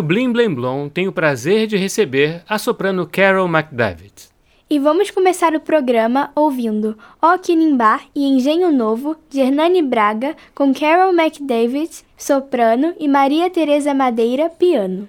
[0.00, 4.30] o Blim Blim Blom tem o prazer de receber a soprano Carol McDavid.
[4.70, 10.72] E vamos começar o programa ouvindo O Quinimbá e Engenho Novo, de Hernani Braga, com
[10.72, 15.06] Carol McDavid, soprano, e Maria Teresa Madeira, piano.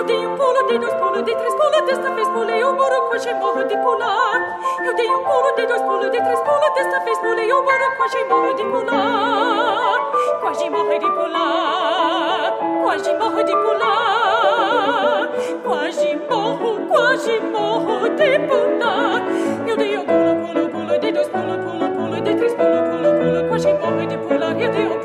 [0.00, 3.06] Io dei un polo, dei due spolo, dei tre spolo, testa fe spolo, io moro
[3.08, 4.32] qua c'è moro di pola.
[4.82, 7.92] Io dei un polo, dei due spolo, dei tre spolo, testa fe spolo, io moro
[7.96, 10.00] qua c'è moro di pola.
[10.40, 12.56] Qua c'è moro di pola.
[12.80, 15.28] Qua c'è moro di pola.
[15.64, 19.20] Qua c'è moro, qua c'è moro di pola.
[19.66, 23.18] Io dei un polo, polo, polo, dei due spolo, polo, polo, dei tre spolo, polo,
[23.18, 24.50] polo, qua c'è moro di pola.
[24.56, 24.99] Io dei un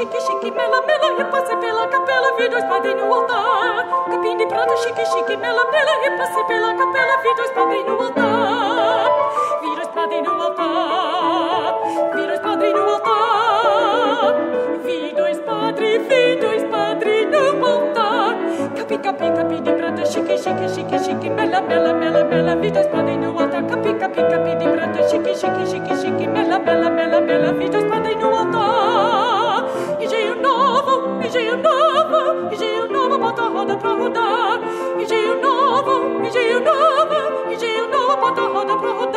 [0.00, 3.86] chique, chique, mela, mela, repasse pela capela, vi dois padrinhos no altar.
[4.10, 8.59] Capim de prata, chique, chique, mela, mela, repasse pela capela, vi dois padrinhos no altar.
[20.42, 23.66] Prata, chique, chique, chique, chique, mela, mela, mela, mela, vi dois padrinhos no altar.
[23.66, 27.84] Capi, capi, capi de prata, chique, chique, chique, chique, mela, mela, mela, mela, vi dois
[27.84, 29.20] padrinhos no altar
[31.22, 34.60] engenho novo, engenho novo, bota a roda pra rodar.
[34.98, 39.09] Engenho novo, engenho novo, engenho novo, bota a roda pra rodar.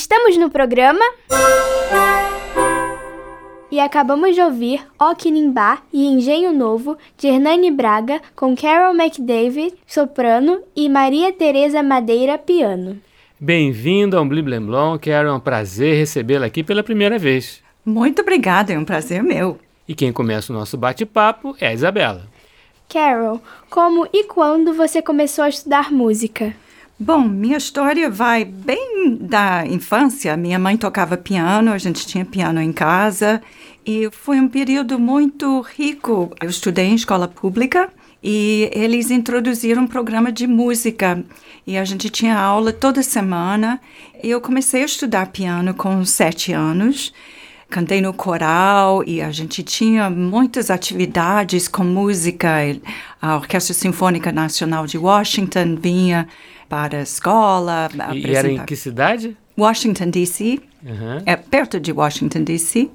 [0.00, 1.04] Estamos no programa
[3.68, 9.74] e acabamos de ouvir O Quinimbá e Engenho Novo, de Hernani Braga, com Carol McDavid,
[9.88, 13.00] soprano, e Maria Teresa Madeira, piano.
[13.40, 14.68] Bem-vindo ao Blim
[15.02, 17.60] Carol, é um prazer recebê-la aqui pela primeira vez.
[17.84, 19.58] Muito obrigada, é um prazer meu.
[19.88, 22.28] E quem começa o nosso bate-papo é a Isabela.
[22.88, 26.54] Carol, como e quando você começou a estudar música?
[27.00, 30.36] Bom, minha história vai bem da infância.
[30.36, 33.40] Minha mãe tocava piano, a gente tinha piano em casa
[33.86, 36.34] e foi um período muito rico.
[36.42, 37.88] Eu estudei em escola pública
[38.20, 41.24] e eles introduziram um programa de música
[41.64, 43.80] e a gente tinha aula toda semana.
[44.20, 47.12] Eu comecei a estudar piano com sete anos.
[47.70, 52.56] Cantei no coral e a gente tinha muitas atividades com música.
[53.22, 56.26] A Orquestra Sinfônica Nacional de Washington vinha
[56.68, 57.88] para a escola.
[58.14, 59.36] E, era em que cidade?
[59.56, 60.60] Washington, D.C.
[60.84, 61.22] Uhum.
[61.26, 62.90] É perto de Washington, D.C.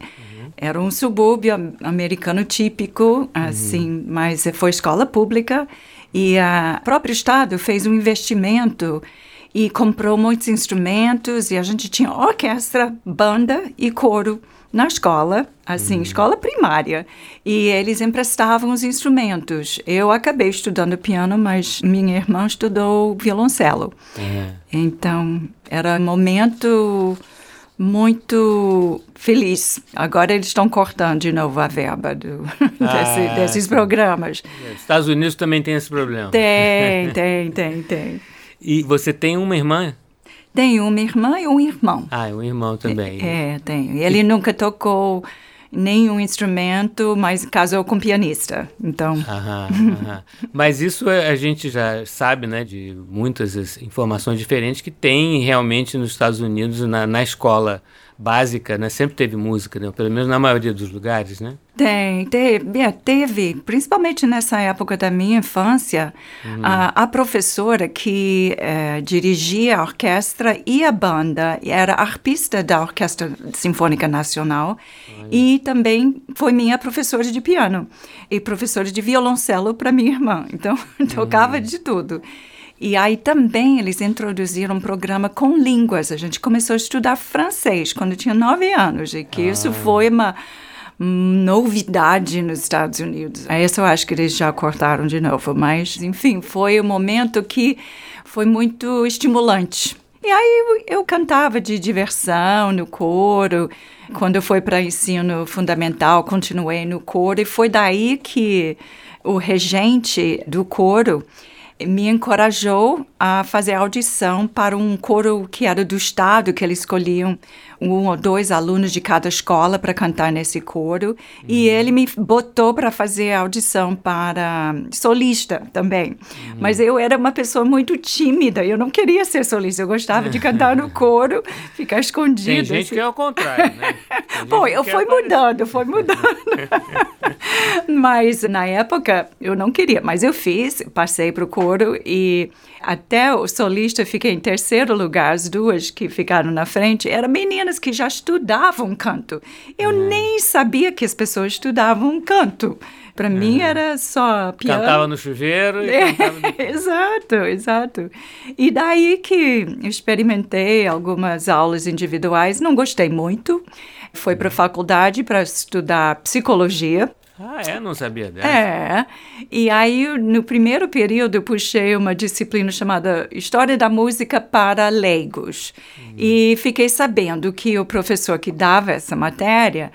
[0.56, 5.68] Era um subúrbio americano típico, assim, mas foi escola pública
[6.14, 9.02] e o próprio estado fez um investimento
[9.54, 14.42] e comprou muitos instrumentos e a gente tinha orquestra, banda e coro
[14.74, 17.06] na escola, assim, escola primária.
[17.46, 19.80] E eles emprestavam os instrumentos.
[19.86, 23.94] Eu acabei estudando piano, mas minha irmã estudou violoncelo.
[24.72, 27.16] Então, era um momento
[27.78, 29.80] muito feliz.
[29.96, 32.40] Agora eles estão cortando de novo a verba do,
[32.80, 34.42] desse- Ah, desses programas.
[34.76, 36.30] Estados Unidos também tem esse problema.
[36.32, 38.22] Tem, tem, tem, tem.
[38.62, 39.94] E você tem uma irmã?
[40.54, 42.08] Tem uma irmã e um irmão.
[42.12, 43.20] Ah, um irmão também.
[43.22, 43.98] É, tem.
[44.00, 45.24] Ele nunca tocou
[45.72, 48.70] nenhum instrumento, mas casou com pianista.
[48.82, 49.68] Então, Aham,
[50.04, 50.24] aham.
[50.54, 55.42] Mas isso é- a gente já sabe, né, de muitas as informações diferentes que tem
[55.42, 57.82] realmente nos Estados Unidos, na, na escola
[58.18, 61.58] básica, né, sempre teve música, né, pelo menos na maioria dos lugares, né?
[61.76, 66.14] Tem, teve, é, teve, principalmente nessa época da minha infância,
[66.62, 73.32] a, a professora que eh, dirigia a orquestra e a banda era arpista da Orquestra
[73.54, 74.78] Sinfônica Nacional
[75.32, 77.88] e também foi minha professora de piano
[78.30, 80.46] e professora de violoncelo para minha irmã.
[80.54, 80.78] Então,
[81.16, 82.22] tocava de tudo.
[82.86, 86.12] E aí também eles introduziram um programa com línguas.
[86.12, 90.36] A gente começou a estudar francês quando tinha nove anos, e que isso foi uma
[91.00, 93.46] novidade nos Estados Unidos.
[93.48, 97.78] Essa eu acho que eles já cortaram de novo, mas enfim, foi um momento que
[98.26, 99.96] foi muito estimulante.
[100.22, 103.70] E aí eu, eu cantava de diversão no coro.
[104.14, 108.78] Quando eu fui para ensino fundamental, continuei no coro e foi daí que
[109.24, 111.26] o regente do coro
[111.82, 117.38] me encorajou a fazer audição para um coro que era do estado, que eles escolhiam
[117.92, 121.16] um ou dois alunos de cada escola para cantar nesse coro.
[121.48, 126.18] E ele me botou para fazer audição para solista também.
[126.60, 130.40] Mas eu era uma pessoa muito tímida, eu não queria ser solista, eu gostava de
[130.40, 131.44] cantar no coro,
[131.74, 132.52] ficar escondida.
[132.52, 132.96] Tem gente assim.
[132.96, 133.96] que é o contrário, né?
[134.48, 135.24] Bom, eu fui aparecer.
[135.24, 136.20] mudando, foi mudando.
[137.88, 142.50] mas na época eu não queria, mas eu fiz, passei para o coro e
[142.84, 147.80] até o solista fiquei em terceiro lugar, as duas que ficaram na frente eram meninas
[147.80, 149.42] que já estudavam canto.
[149.78, 152.78] Eu nem sabia que as pessoas estudavam canto.
[153.16, 154.82] Para mim era só piano.
[154.82, 156.56] Cantava no chuveiro e É, cantava no...
[156.62, 158.12] exato, exato.
[158.58, 163.64] E daí que experimentei algumas aulas individuais, não gostei muito.
[164.14, 167.14] Fui para a faculdade para estudar psicologia.
[167.46, 167.80] Ah, é?
[167.80, 168.48] Não sabia dessa.
[168.48, 169.06] É.
[169.52, 175.74] E aí, no primeiro período, eu puxei uma disciplina chamada História da Música para Leigos.
[176.18, 179.92] E fiquei sabendo que o professor que dava essa matéria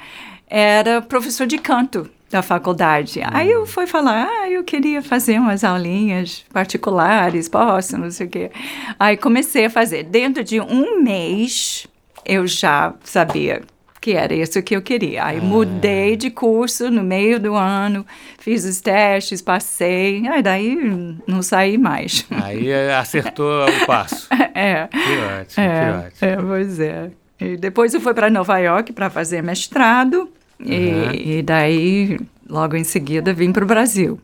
[0.46, 3.20] era professor de canto da faculdade.
[3.24, 8.30] Aí eu fui falar, ah, eu queria fazer umas aulinhas particulares, posso, não sei o
[8.30, 8.50] quê.
[8.98, 10.02] Aí comecei a fazer.
[10.02, 11.86] Dentro de um mês,
[12.24, 13.62] eu já sabia
[14.08, 15.22] que era isso que eu queria.
[15.26, 18.06] Aí mudei de curso no meio do ano,
[18.38, 20.78] fiz os testes, passei, aí daí
[21.26, 22.24] não saí mais.
[22.30, 24.26] Aí é, acertou o passo.
[24.54, 24.86] é.
[24.86, 26.30] Que ótimo, É, que ótimo.
[26.30, 27.10] é, pois é.
[27.38, 30.28] E depois eu fui para Nova York para fazer mestrado
[30.60, 30.66] Uhum.
[30.72, 34.18] e, e daí logo em seguida vim para o Brasil.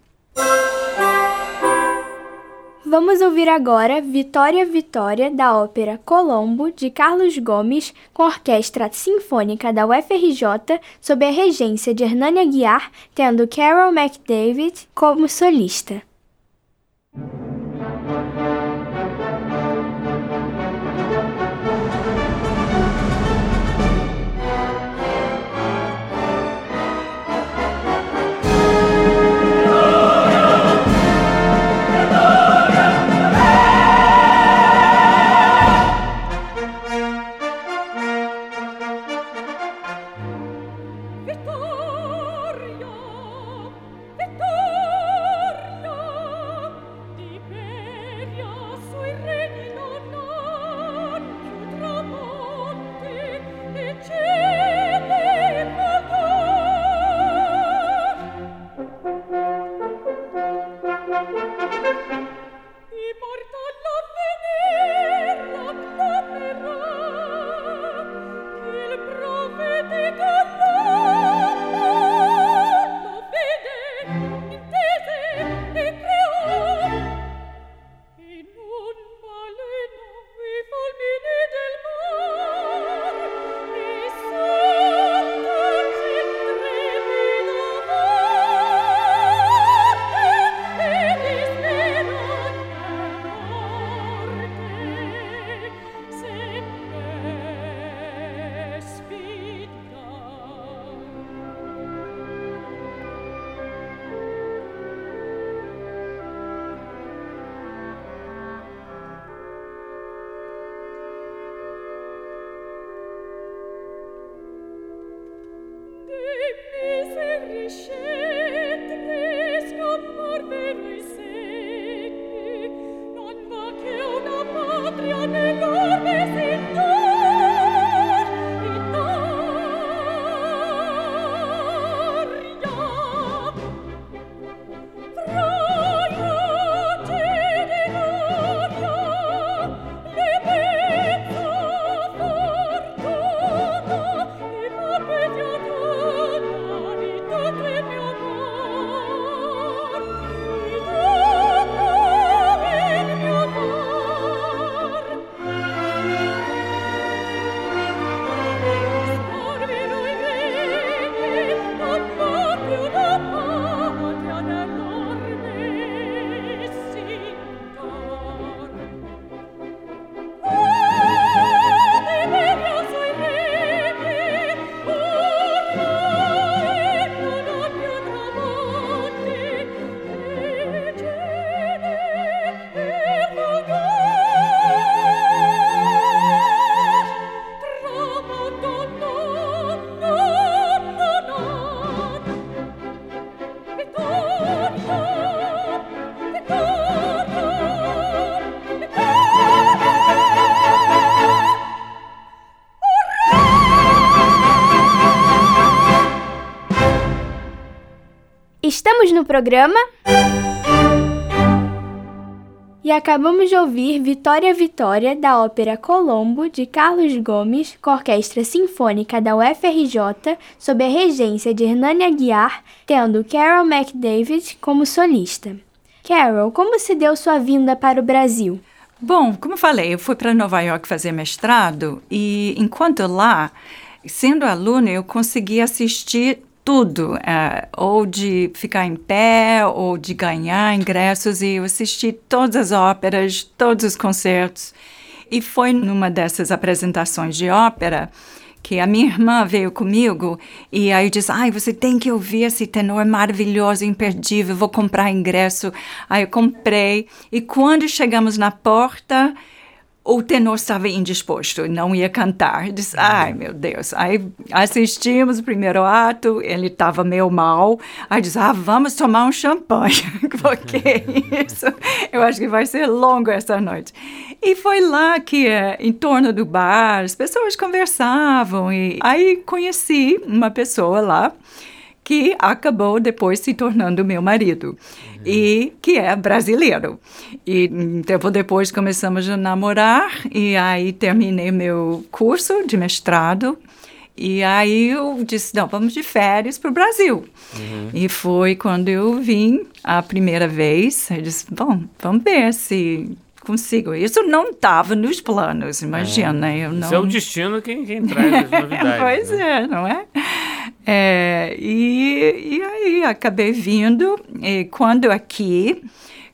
[2.96, 9.72] Vamos ouvir agora Vitória Vitória da ópera Colombo de Carlos Gomes com a Orquestra Sinfônica
[9.72, 16.02] da UFRJ sob a regência de Hernani Aguiar, tendo Carol McDavid como solista.
[209.25, 209.78] Programa.
[212.85, 218.45] E acabamos de ouvir Vitória Vitória, da ópera Colombo, de Carlos Gomes, com a Orquestra
[218.45, 225.57] Sinfônica da UFRJ, sob a regência de Hernani Aguiar, tendo Carol McDavid como solista.
[226.07, 228.61] Carol, como se deu sua vinda para o Brasil?
[229.00, 233.50] Bom, como falei, eu fui para Nova York fazer mestrado e enquanto lá,
[234.07, 240.75] sendo aluna, eu consegui assistir tudo, é, ou de ficar em pé, ou de ganhar
[240.75, 244.73] ingressos, e eu assisti todas as óperas, todos os concertos.
[245.30, 248.11] E foi numa dessas apresentações de ópera
[248.62, 250.40] que a minha irmã veio comigo
[250.73, 255.71] e aí disse, ai, você tem que ouvir esse tenor maravilhoso, imperdível, vou comprar ingresso.
[256.09, 259.35] Aí eu comprei e quando chegamos na porta,
[260.04, 262.70] o tenor estava indisposto, não ia cantar.
[262.70, 263.94] Disse, ai meu Deus.
[263.94, 267.80] Aí assistimos o primeiro ato, ele estava meio mal.
[268.11, 269.96] Aí disse, ah, vamos tomar um champanhe,
[270.42, 271.04] porque
[271.46, 271.66] isso,
[272.12, 273.94] eu acho que vai ser longo essa noite.
[274.42, 278.70] E foi lá que, é, em torno do bar, as pessoas conversavam.
[278.70, 281.32] E aí conheci uma pessoa lá
[282.04, 285.23] que acabou depois se tornando meu marido uhum.
[285.25, 287.00] e que é brasileiro.
[287.46, 293.58] E um tempo depois começamos a namorar e aí terminei meu curso de mestrado.
[294.16, 297.25] E aí eu disse, não, vamos de férias para o Brasil.
[297.56, 297.90] Uhum.
[297.92, 301.11] E foi quando eu vim a primeira vez.
[301.11, 303.94] Eu disse, bom, vamos ver se consigo.
[303.94, 306.52] Isso não estava nos planos, imagina.
[306.52, 306.66] É.
[306.66, 306.87] Eu não...
[306.87, 309.00] Isso é o destino quem, quem traz as novidades.
[309.00, 309.62] pois né?
[309.62, 310.06] é, não é?
[310.87, 315.83] É, e, e aí acabei vindo, e quando aqui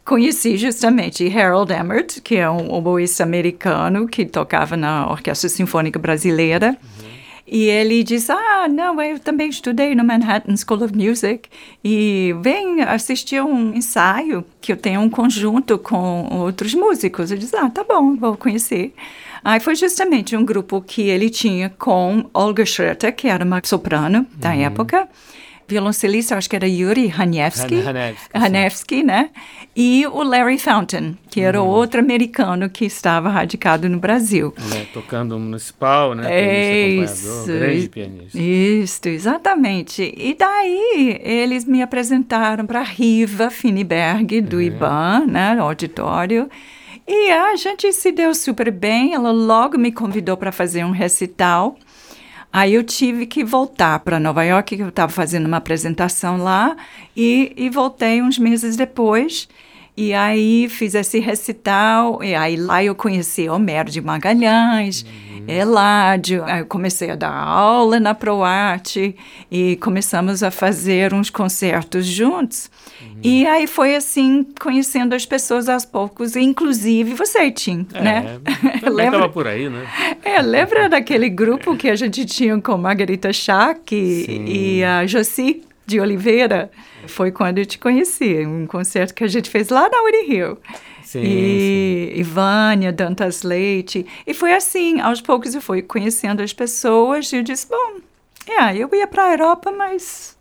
[0.04, 6.76] conheci justamente Harold Emmert, que é um oboísta americano que tocava na Orquestra Sinfônica Brasileira.
[6.82, 7.10] Uhum.
[7.46, 11.48] E ele disse: Ah, não, eu também estudei no Manhattan School of Music
[11.82, 17.30] e vem assistir um ensaio que eu tenho um conjunto com outros músicos.
[17.30, 18.94] Eu disse: Ah, tá bom, vou conhecer.
[19.44, 24.26] Aí foi justamente um grupo que ele tinha com Olga Schroeter, que era uma soprano
[24.36, 24.60] da uhum.
[24.62, 25.08] época,
[25.70, 27.76] violoncelista, acho que era Yuri Hanevsky.
[28.34, 29.30] Hanevsky, né?
[29.74, 34.52] E o Larry Fountain, que era outro americano que estava radicado no Brasil.
[34.68, 36.26] Né, Tocando municipal, né?
[36.28, 37.44] É isso.
[37.46, 38.38] grande pianista.
[38.38, 40.12] Isso, exatamente.
[40.16, 46.50] E daí eles me apresentaram para Riva Finiberg, do IBAN, né, auditório.
[47.12, 49.14] E a gente se deu super bem.
[49.14, 51.76] Ela logo me convidou para fazer um recital.
[52.52, 56.76] Aí eu tive que voltar para Nova York, que eu estava fazendo uma apresentação lá,
[57.16, 59.48] e, e voltei uns meses depois.
[60.00, 65.04] E aí fiz esse recital, e aí lá eu conheci Homero de Magalhães,
[65.46, 69.14] Eládio, aí eu comecei a dar aula na ProArte
[69.50, 72.70] e começamos a fazer uns concertos juntos.
[73.22, 78.38] E aí foi assim, conhecendo as pessoas aos poucos, inclusive você, Tim, É, né?
[78.90, 79.28] Lembra?
[79.28, 79.86] por aí, né?
[80.24, 85.62] É, lembra daquele grupo que a gente tinha com Margarita Schack e, e a Josi
[85.90, 86.70] de Oliveira?
[87.06, 90.58] Foi quando eu te conheci, um concerto que a gente fez lá na Uri Hill.
[91.02, 94.06] Sim, e, e Vânia, Dantas Leite.
[94.26, 97.96] E foi assim, aos poucos eu fui conhecendo as pessoas e eu disse, bom,
[98.46, 100.38] é, eu ia para a Europa, mas...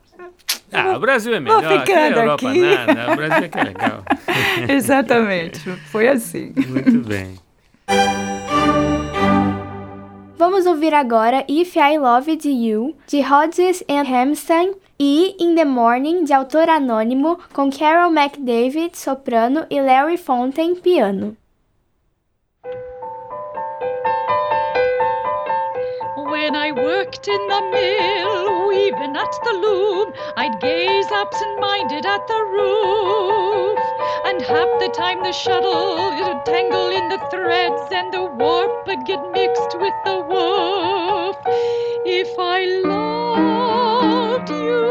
[0.71, 1.73] Ah, o Brasil é Vou melhor.
[1.73, 2.61] Aqui ficando a Europa aqui.
[2.61, 3.13] nada.
[3.13, 4.03] O Brasil é que é legal.
[4.69, 5.59] Exatamente,
[5.91, 6.53] foi assim.
[6.55, 7.35] Muito bem.
[10.37, 16.25] Vamos ouvir agora If I Loved You, de Rodgers and Hammerstein, e In the Morning,
[16.25, 21.37] de autor anônimo, com Carol McDavid, soprano, e Larry Fontaine, piano.
[26.29, 32.43] When I worked in the mill, weaving at the loom, I'd gaze absent-minded at the
[32.51, 33.79] roof.
[34.25, 39.05] And half the time the shuttle it'd tangle in the threads, and the warp would
[39.05, 41.37] get mixed with the woof.
[42.05, 42.65] If I
[44.39, 44.87] loved you,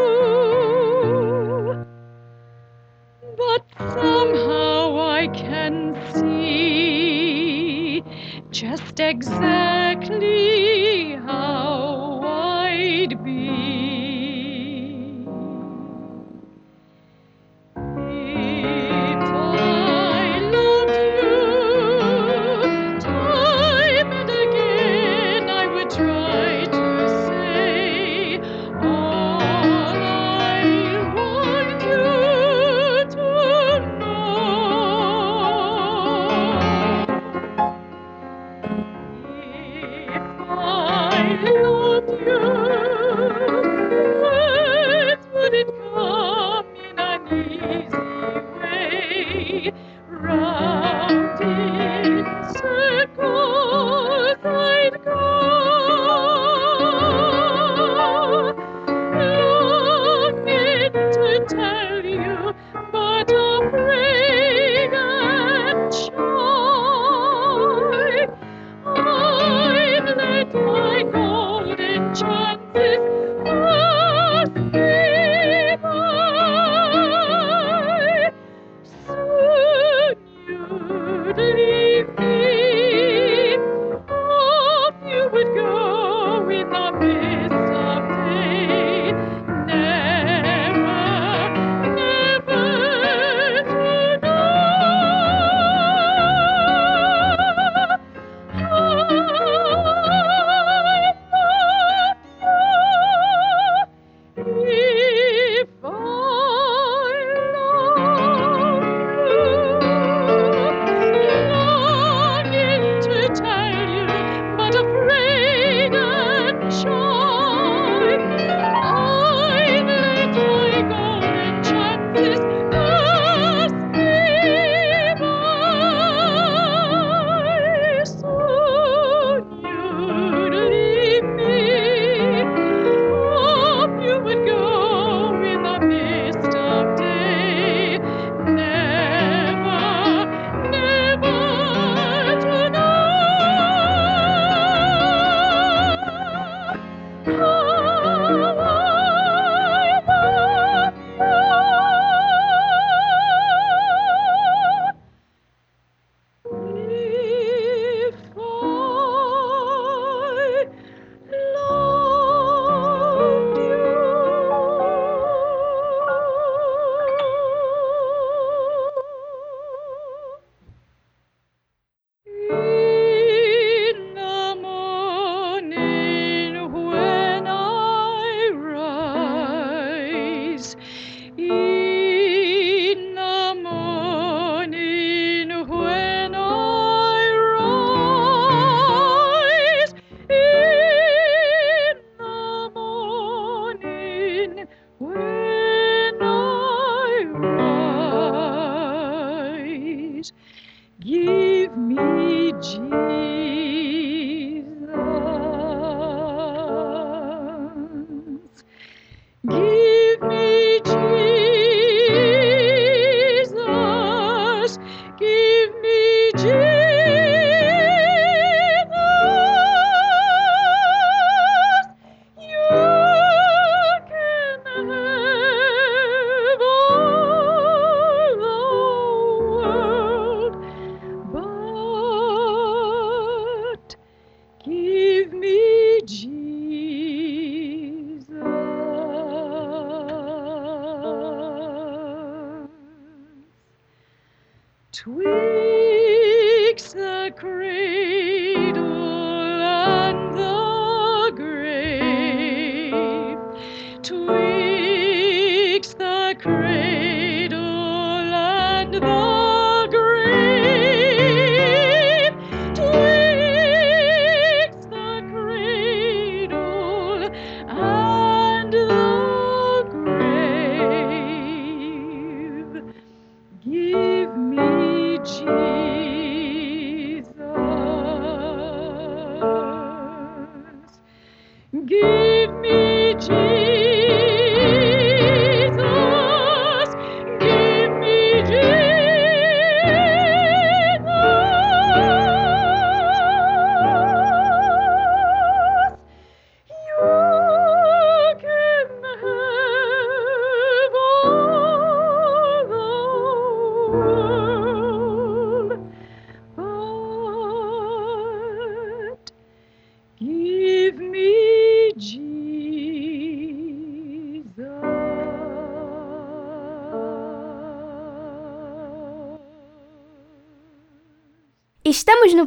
[3.37, 8.03] but somehow I can see
[8.51, 10.37] just exactly
[11.27, 13.68] how I'd be.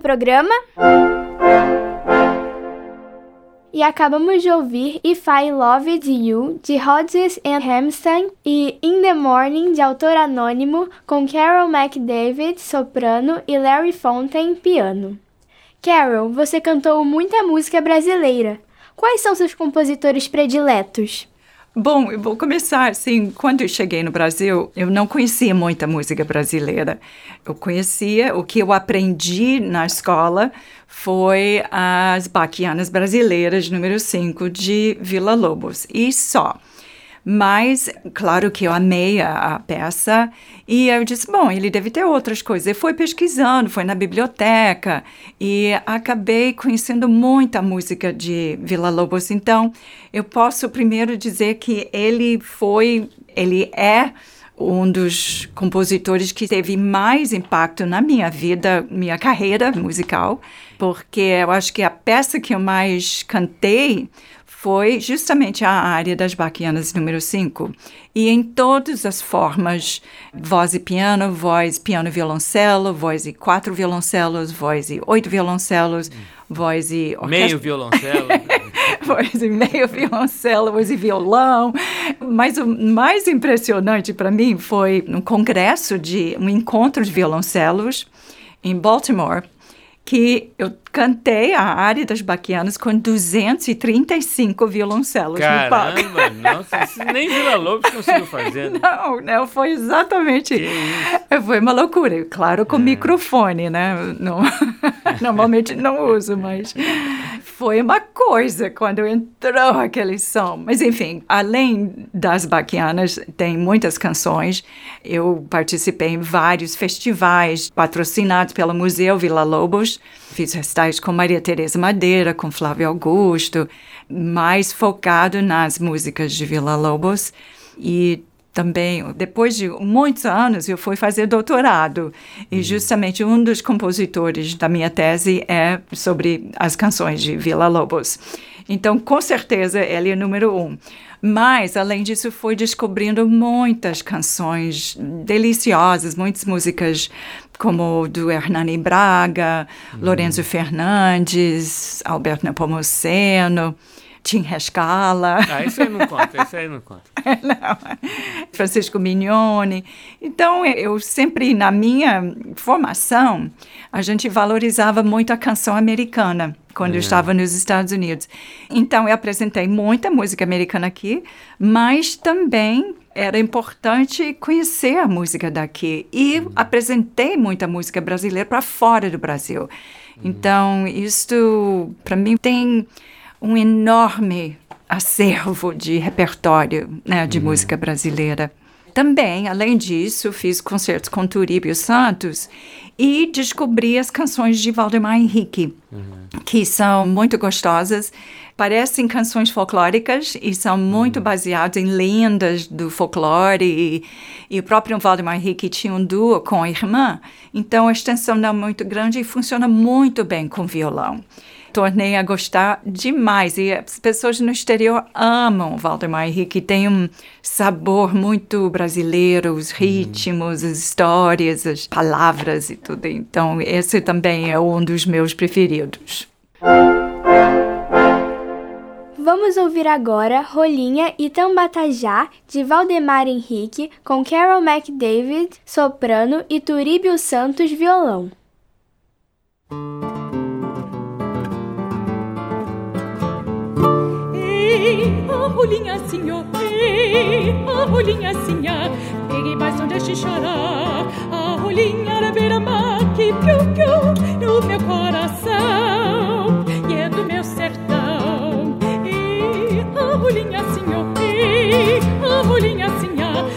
[0.02, 0.54] Programa.
[3.74, 9.14] E acabamos de ouvir If I Loved You, de Rodgers and Hammerstein, e In the
[9.14, 15.18] Morning, de autor anônimo, com Carol McDavid, soprano, e Larry Fontaine, piano.
[15.82, 18.60] Carol, você cantou muita música brasileira.
[18.96, 21.31] Quais são seus compositores prediletos?
[21.74, 23.32] Bom, eu vou começar assim.
[23.32, 27.00] Quando eu cheguei no Brasil, eu não conhecia muita música brasileira.
[27.46, 30.52] Eu conhecia, o que eu aprendi na escola
[30.86, 36.60] foi as Baquianas Brasileiras, número 5, de Vila Lobos, e só.
[37.24, 40.32] Mas, claro que eu amei a, a peça
[40.68, 42.68] e eu disse, bom, ele deve ter outras coisas.
[42.68, 45.04] Eu fui pesquisando, foi na biblioteca
[45.40, 49.30] e acabei conhecendo muita música de Vila Lobos.
[49.30, 49.72] Então,
[50.12, 54.12] eu posso primeiro dizer que ele foi, ele é
[54.58, 60.40] um dos compositores que teve mais impacto na minha vida, minha carreira musical,
[60.78, 64.10] porque eu acho que a peça que eu mais cantei
[64.62, 67.74] foi justamente a área das baquianas número 5.
[68.14, 73.74] E em todas as formas, voz e piano, voz, piano e violoncelo, voz e quatro
[73.74, 76.12] violoncelos, voz e oito violoncelos,
[76.48, 77.28] voz e orquestra.
[77.28, 78.28] Meio violoncelo.
[79.04, 81.74] voz e meio violoncelo, voz e violão.
[82.20, 88.06] Mas o mais impressionante para mim foi um congresso de um encontro de violoncelos
[88.64, 89.42] em Baltimore,
[90.06, 95.96] que eu cantei a área das baquianas com 235 violoncelos no palco.
[95.96, 98.72] Caramba, nossa, isso nem Vila Lobos conseguiu fazer.
[98.72, 98.80] Né?
[98.82, 100.56] Não, não, foi exatamente.
[100.56, 101.44] Que isso.
[101.46, 102.26] Foi uma loucura.
[102.26, 103.96] Claro, com microfone, né?
[104.20, 104.42] Não,
[105.22, 106.74] normalmente não uso, mas
[107.42, 110.58] foi uma coisa quando entrou aquele som.
[110.58, 114.64] Mas, enfim, além das baquianas, tem muitas canções.
[115.04, 120.00] Eu participei em vários festivais patrocinados pelo Museu Vila Lobos.
[120.32, 123.68] Fiz recitais com Maria Tereza Madeira, com Flávio Augusto,
[124.10, 127.32] mais focado nas músicas de Vila Lobos.
[127.78, 132.12] E também, depois de muitos anos, eu fui fazer doutorado.
[132.52, 138.20] E justamente um dos compositores da minha tese é sobre as canções de Vila Lobos.
[138.68, 140.78] Então, com certeza, ele é número um.
[141.22, 147.10] Mas, além disso, fui descobrindo muitas canções deliciosas, muitas músicas
[147.62, 149.68] como do Hernani Braga,
[150.02, 153.76] Lorenzo Fernandes, Alberto Nepomuceno,
[154.24, 155.38] Tim Rescala.
[155.48, 157.04] Ah, isso aí não conta, isso aí não conta.
[157.44, 157.78] Não.
[158.52, 159.86] Francisco Mignone.
[160.20, 163.52] Então, eu sempre, na minha formação,
[163.92, 168.28] a gente valorizava muito a canção americana quando eu estava nos Estados Unidos.
[168.72, 171.24] Então, eu apresentei muita música americana aqui,
[171.60, 179.10] mas também era importante conhecer a música daqui e apresentei muita música brasileira para fora
[179.10, 179.70] do Brasil.
[180.24, 182.88] Então, isto, para mim, tem
[183.42, 188.52] um enorme acervo de repertório né, de música brasileira.
[188.94, 192.50] Também, além disso, fiz concertos com Turíbio Santos
[192.98, 196.40] e descobri as canções de Valdemar Henrique, uhum.
[196.46, 198.12] que são muito gostosas.
[198.56, 201.24] Parecem canções folclóricas e são muito uhum.
[201.24, 203.66] baseadas em lendas do folclore.
[203.66, 204.04] E,
[204.56, 207.20] e, o próprio Valdemar Henrique tinha um duo com a irmã,
[207.54, 211.22] então a extensão não é muito grande e funciona muito bem com violão
[211.72, 213.58] tornei a gostar demais.
[213.58, 217.10] E as pessoas no exterior amam Valdemar Henrique, tem um
[217.42, 219.78] sabor muito brasileiro, os uhum.
[219.78, 223.06] ritmos, as histórias, as palavras e tudo.
[223.06, 226.28] Então, esse também é um dos meus preferidos.
[229.24, 237.18] Vamos ouvir agora Rolinha e Tambatajá, de Valdemar Henrique, com Carol McDavid, soprano, e Turíbio
[237.18, 238.32] Santos, violão.
[245.30, 246.44] A rolinha assim, oh,
[247.70, 248.62] a rolinha assim,
[249.28, 251.06] peguei mais não deixe chorar.
[251.32, 258.78] A rolinha era beira-mar que piu, piu, no meu coração e é do meu sertão.
[259.06, 260.86] E a rolinha assim,
[262.22, 263.51] oh, a rolinha assim, peguei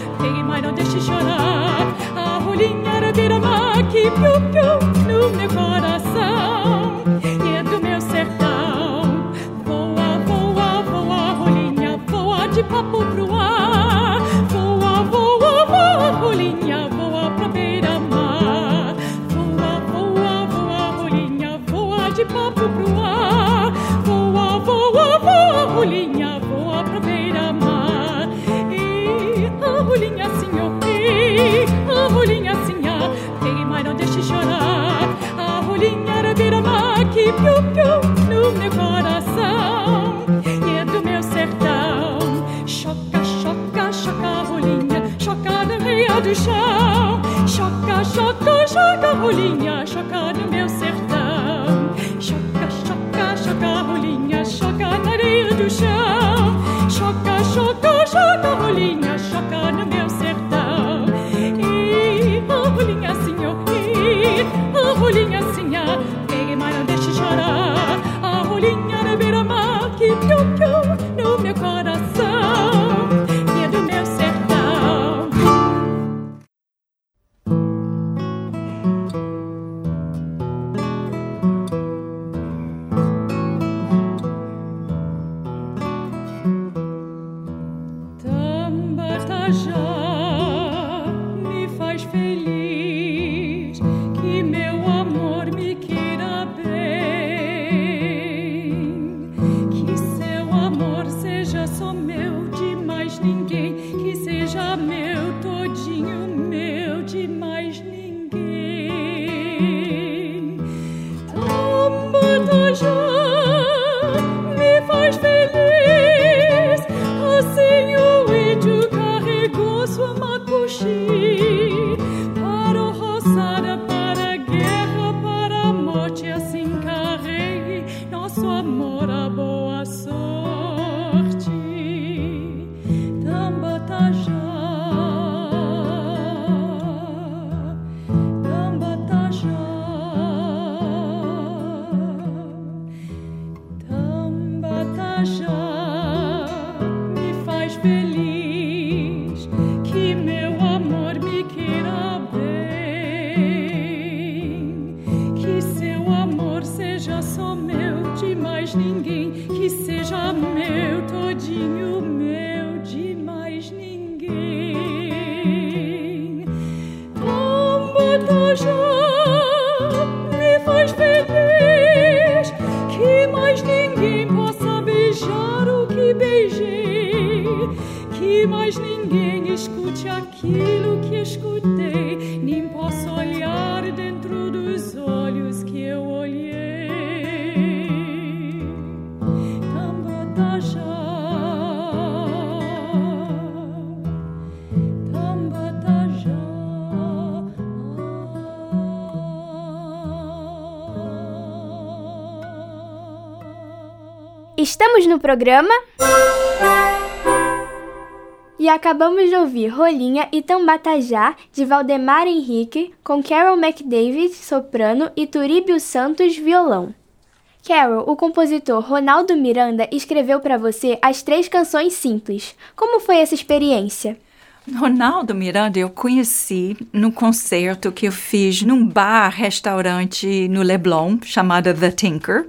[205.35, 205.73] programa.
[208.57, 215.27] E acabamos de ouvir Rolinha e Tambatajá, de Valdemar Henrique, com Carol McDavid, soprano, e
[215.27, 216.95] Turíbio Santos, violão.
[217.67, 222.55] Carol, o compositor Ronaldo Miranda escreveu para você as três canções simples.
[222.73, 224.17] Como foi essa experiência?
[224.73, 231.73] Ronaldo Miranda eu conheci no concerto que eu fiz num bar, restaurante no Leblon, chamado
[231.73, 232.47] The Tinker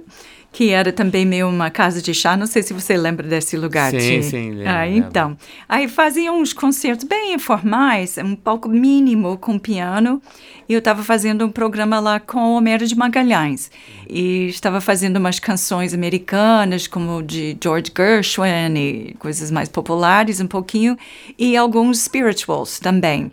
[0.51, 2.35] que era também meio uma casa de chá.
[2.35, 3.91] Não sei se você lembra desse lugar.
[3.91, 4.23] Sim, Ti.
[4.23, 4.51] sim.
[4.51, 5.37] Lembro, ah, então.
[5.67, 10.21] Aí faziam uns concertos bem informais, um pouco mínimo com piano.
[10.67, 13.71] E eu estava fazendo um programa lá com o Homero de Magalhães.
[14.09, 20.47] E estava fazendo umas canções americanas, como de George Gershwin e coisas mais populares um
[20.47, 20.97] pouquinho.
[21.37, 23.31] E alguns spirituals também.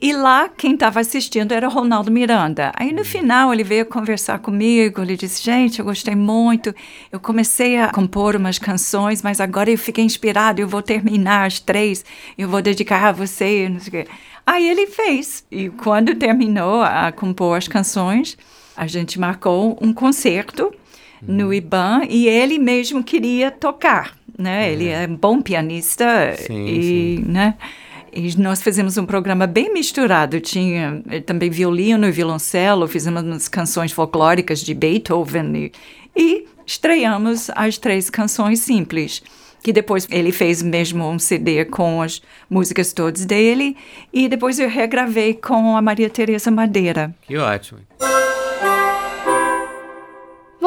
[0.00, 2.70] E lá, quem estava assistindo era o Ronaldo Miranda.
[2.76, 5.00] Aí, no final, ele veio conversar comigo.
[5.00, 6.74] Ele disse: Gente, eu gostei muito.
[7.10, 10.60] Eu comecei a compor umas canções, mas agora eu fiquei inspirado.
[10.60, 12.04] Eu vou terminar as três.
[12.36, 13.68] Eu vou dedicar a você.
[13.68, 14.10] Não sei o quê.
[14.46, 15.44] Aí ele fez.
[15.50, 18.36] E quando terminou a compor as canções,
[18.76, 20.72] a gente marcou um concerto
[21.22, 24.16] no IBAN e ele mesmo queria tocar.
[24.38, 24.70] Né?
[24.70, 27.24] Ele é um bom pianista Sim, e, sim.
[27.26, 27.54] né?
[28.16, 30.40] E nós fizemos um programa bem misturado.
[30.40, 35.72] Tinha eh, também violino e violoncelo, fizemos umas canções folclóricas de Beethoven e,
[36.16, 39.22] e estreamos as três canções simples.
[39.62, 43.76] Que depois ele fez mesmo um CD com as músicas todas dele.
[44.10, 47.14] E depois eu regravei com a Maria Teresa Madeira.
[47.20, 47.80] Que ótimo.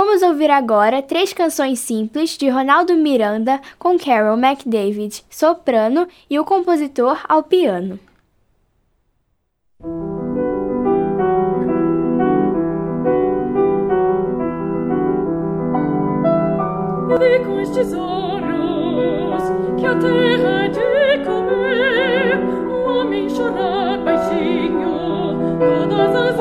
[0.02, 6.46] Vamos ouvir agora três canções simples de Ronaldo Miranda com Carol McDavid, soprano, e o
[6.46, 8.00] compositor ao piano.
[17.20, 19.44] Vi com estes olhos
[19.78, 22.38] que a terra é de comer,
[22.70, 26.40] o homem chorar baixinho todas as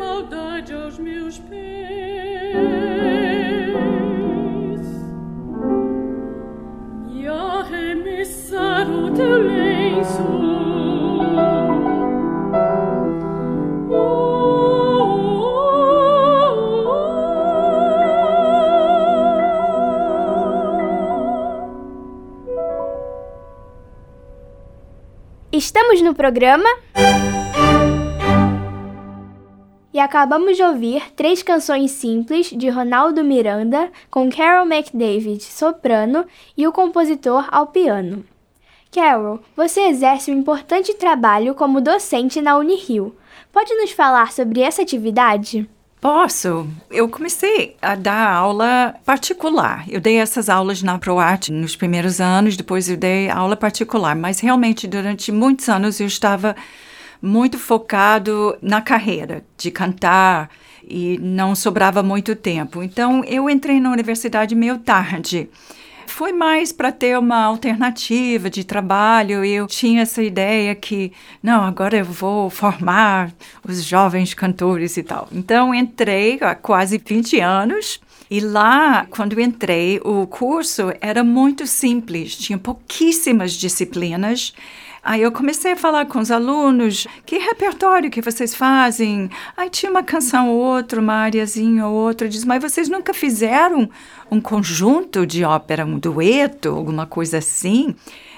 [0.00, 1.60] maldade aos meus pés
[7.12, 10.40] e arremessar o teu lenço.
[25.52, 26.70] Estamos no programa.
[29.92, 36.24] E acabamos de ouvir três canções simples de Ronaldo Miranda com Carol McDavid, soprano,
[36.56, 38.24] e o compositor ao piano.
[38.92, 43.14] Carol, você exerce um importante trabalho como docente na Unirio.
[43.52, 45.68] Pode nos falar sobre essa atividade?
[46.00, 46.66] Posso.
[46.90, 49.84] Eu comecei a dar aula particular.
[49.88, 54.40] Eu dei essas aulas na ProArt nos primeiros anos, depois eu dei aula particular, mas
[54.40, 56.56] realmente durante muitos anos eu estava
[57.20, 60.50] muito focado na carreira de cantar
[60.82, 62.82] e não sobrava muito tempo.
[62.82, 65.48] Então eu entrei na universidade meio tarde.
[66.06, 69.44] foi mais para ter uma alternativa de trabalho.
[69.44, 71.12] Eu tinha essa ideia que,
[71.42, 73.32] não, agora eu vou formar
[73.66, 75.28] os jovens cantores e tal.
[75.30, 78.00] Então, entrei há quase 20 anos.
[78.30, 84.52] E lá, quando entrei, o curso era muito simples, tinha pouquíssimas disciplinas.
[85.02, 89.30] Aí eu comecei a falar com os alunos, que repertório que vocês fazem?
[89.56, 93.88] Aí tinha uma canção ou outra, uma areazinha ou outra, diz, mas vocês nunca fizeram
[94.30, 97.94] um conjunto de ópera, um dueto, alguma coisa assim?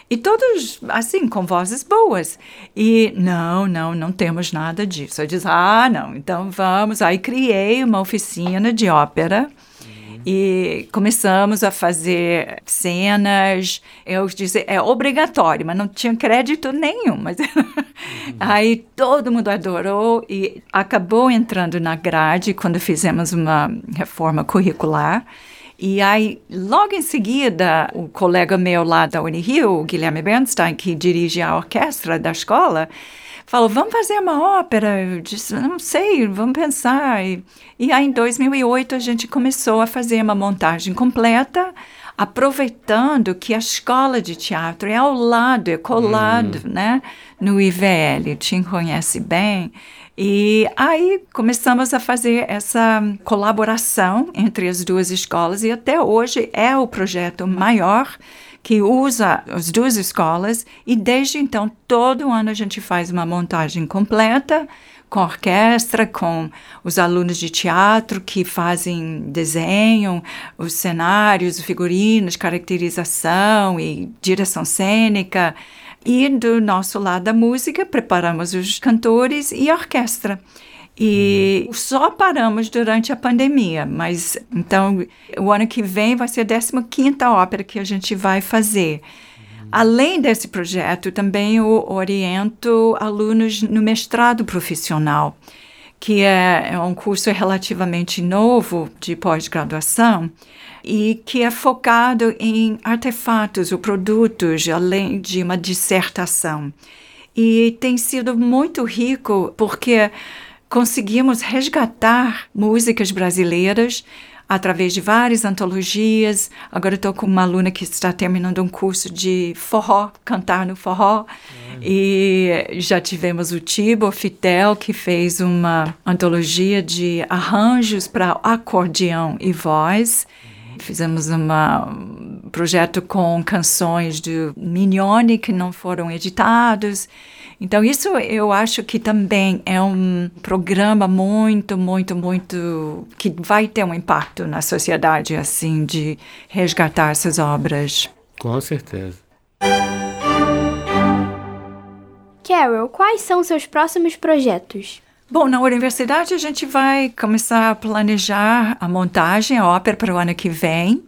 [0.08, 2.38] E todos, assim, com vozes boas.
[2.76, 5.22] E não, não, não temos nada disso.
[5.22, 7.00] Eu disse, ah, não, então vamos.
[7.00, 9.50] Aí criei uma oficina de ópera
[10.24, 13.82] e começamos a fazer cenas.
[14.06, 17.16] Eu disse, é obrigatório, mas não tinha crédito nenhum.
[17.16, 17.36] Mas
[18.38, 25.24] aí todo mundo adorou e acabou entrando na grade quando fizemos uma reforma curricular.
[25.84, 31.42] E aí, logo em seguida, o colega meu lá da Unirio, Guilherme Bernstein, que dirige
[31.42, 32.88] a orquestra da escola,
[33.52, 35.02] falou, vamos fazer uma ópera.
[35.02, 37.22] Eu disse, não sei, vamos pensar.
[37.22, 37.44] E,
[37.78, 41.74] e aí, em 2008, a gente começou a fazer uma montagem completa,
[42.16, 46.70] aproveitando que a escola de teatro é ao lado, é colado, hum.
[46.70, 47.02] né?
[47.38, 49.70] No IVL, Tim conhece bem.
[50.16, 56.74] E aí começamos a fazer essa colaboração entre as duas escolas e até hoje é
[56.74, 58.16] o projeto maior
[58.62, 63.86] que usa as duas escolas e desde então todo ano a gente faz uma montagem
[63.86, 64.68] completa
[65.12, 66.48] com orquestra, com
[66.82, 70.22] os alunos de teatro que fazem desenho,
[70.56, 75.54] os cenários, figurinos, caracterização e direção cênica.
[76.02, 80.40] E do nosso lado da música, preparamos os cantores e a orquestra.
[80.98, 81.72] E uhum.
[81.72, 85.04] só paramos durante a pandemia, mas então
[85.38, 89.00] o ano que vem vai ser a 15 ópera que a gente vai fazer.
[89.00, 89.68] Uhum.
[89.72, 95.36] Além desse projeto, também eu oriento alunos no mestrado profissional,
[95.98, 100.30] que é, é um curso relativamente novo de pós-graduação
[100.84, 106.72] e que é focado em artefatos ou produtos, além de uma dissertação.
[107.34, 110.10] E tem sido muito rico porque
[110.72, 114.02] conseguimos resgatar músicas brasileiras
[114.48, 116.50] através de várias antologias.
[116.70, 121.26] Agora estou com uma aluna que está terminando um curso de forró, cantar no forró.
[121.26, 121.78] Uhum.
[121.82, 129.52] E já tivemos o Tibo Fitel, que fez uma antologia de arranjos para acordeão e
[129.52, 130.26] voz.
[130.78, 137.10] Fizemos uma, um projeto com canções do Mignone que não foram editados.
[137.62, 143.06] Então, isso eu acho que também é um programa muito, muito, muito.
[143.16, 148.10] que vai ter um impacto na sociedade, assim, de resgatar essas obras.
[148.40, 149.16] Com certeza.
[152.42, 155.00] Carol, quais são seus próximos projetos?
[155.30, 160.18] Bom, na universidade a gente vai começar a planejar a montagem, a ópera para o
[160.18, 161.00] ano que vem.